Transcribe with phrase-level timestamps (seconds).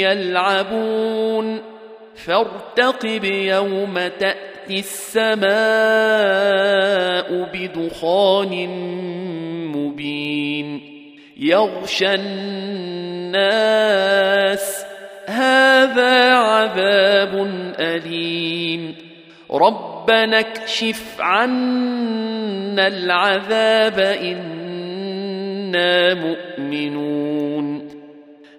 [0.00, 1.60] يلعبون
[2.14, 5.44] فارتقب يوم تاتي السماء
[7.52, 8.68] بدخان
[9.76, 10.80] مبين
[11.36, 13.44] يغشى الناس
[15.26, 17.46] هذا عذاب
[17.78, 18.94] اليم
[19.50, 24.00] ربنا اكشف عنا العذاب
[25.74, 27.83] أنا مؤمنون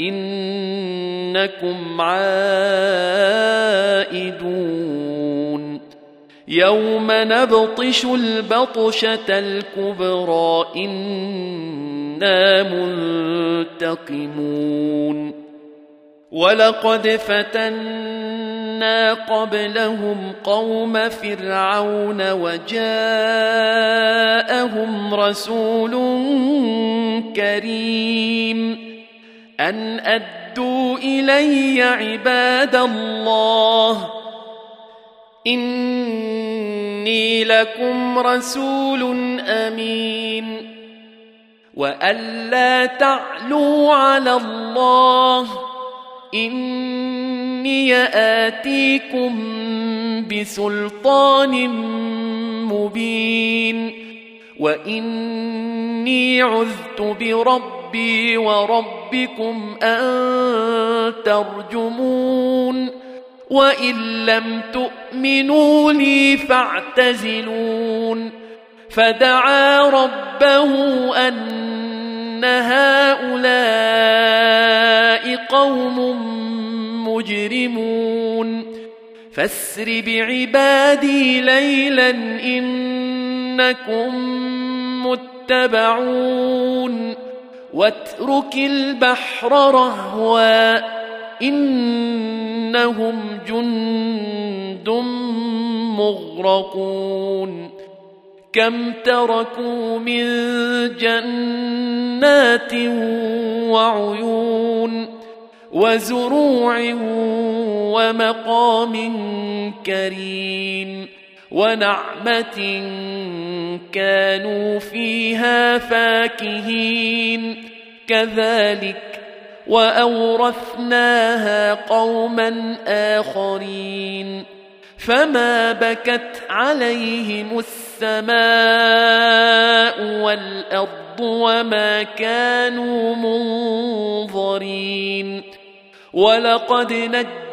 [0.00, 2.86] إنكم عائدون.
[6.48, 12.62] يوم نبطش البطشة الكبرى إنا
[13.82, 15.46] منتقمون.
[16.32, 22.74] ولقد فتنا قبلهم قوم فرعون وجاءهم
[25.14, 25.92] رسول
[27.36, 28.95] كريم.
[29.60, 34.10] أن أدوا إلي عباد الله.
[35.46, 39.02] إني لكم رسول
[39.40, 40.76] أمين.
[41.74, 45.48] وأن لا تعلوا على الله.
[46.34, 49.32] إني آتيكم
[50.28, 51.68] بسلطان
[52.64, 54.05] مبين.
[54.60, 62.88] واني عذت بربي وربكم ان ترجمون
[63.50, 68.30] وان لم تؤمنوا لي فاعتزلون
[68.90, 70.70] فدعا ربه
[71.28, 73.76] ان هؤلاء
[75.48, 75.98] قوم
[77.08, 78.76] مجرمون
[79.32, 82.10] فاسر بعبادي ليلا
[83.60, 87.14] إنكم متبعون
[87.74, 90.78] واترك البحر رهوا
[91.42, 94.88] إنهم جند
[95.98, 97.70] مغرقون
[98.52, 100.24] كم تركوا من
[100.96, 102.74] جنات
[103.70, 105.08] وعيون
[105.72, 106.78] وزروع
[107.94, 109.12] ومقام
[109.86, 111.06] كريم
[111.50, 112.58] ونعمة
[113.92, 117.68] كانوا فيها فاكهين.
[118.08, 119.20] كذلك
[119.66, 124.44] وأورثناها قوما آخرين.
[124.98, 128.36] فما بكت عليهم السماء
[130.22, 133.14] والأرض وما كانوا
[134.24, 135.42] منظرين.
[136.12, 136.92] ولقد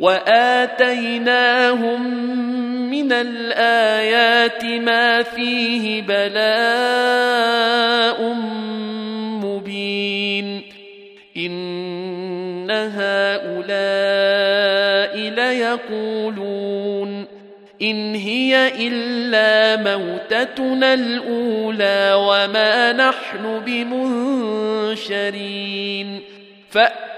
[0.00, 1.50] وآتيناهم
[2.90, 6.40] من الآيات ما فيه بلاء
[9.44, 10.62] مبين.
[11.36, 13.80] إن هؤلاء
[15.30, 17.26] ليقولون
[17.82, 25.10] إن هي إلا موتتنا الأولى وما نحن بمنشرين.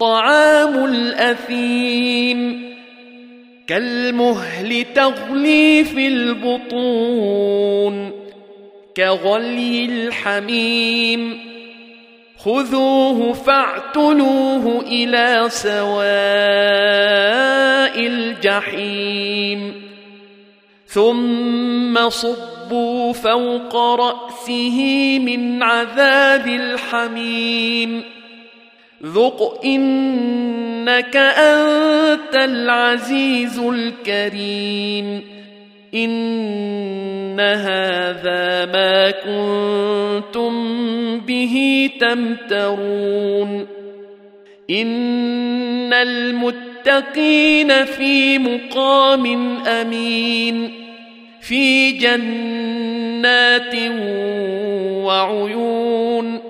[0.00, 2.70] طعام الأثيم.
[3.66, 8.12] كالمهل تغلي في البطون
[8.96, 11.40] كغلي الحميم.
[12.38, 16.00] خذوه فاعتلوه إلى سواء
[18.06, 19.90] الجحيم.
[20.86, 28.19] ثم صبوا فوق رأسه من عذاب الحميم.
[29.04, 35.22] ذق انك انت العزيز الكريم
[35.94, 40.50] ان هذا ما كنتم
[41.20, 43.66] به تمترون
[44.70, 49.26] ان المتقين في مقام
[49.66, 50.70] امين
[51.40, 53.74] في جنات
[55.04, 56.49] وعيون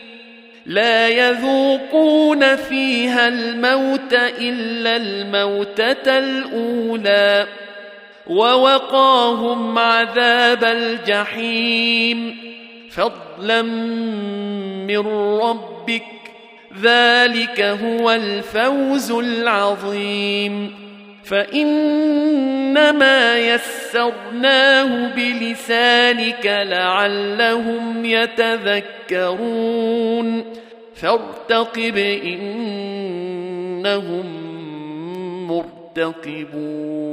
[0.65, 7.47] لا يذوقون فيها الموت إلا الموتة الأولى
[8.27, 12.37] ووقاهم عذاب الجحيم.
[12.91, 13.61] فضلا
[14.87, 15.07] من
[15.41, 16.03] ربك
[16.81, 20.75] ذلك هو الفوز العظيم.
[21.23, 23.37] فإنما
[23.91, 29.41] يسرناه بلسانك لعلهم يتذكرون.
[30.95, 34.25] فارتقب إنهم
[35.47, 37.10] مرتقبون.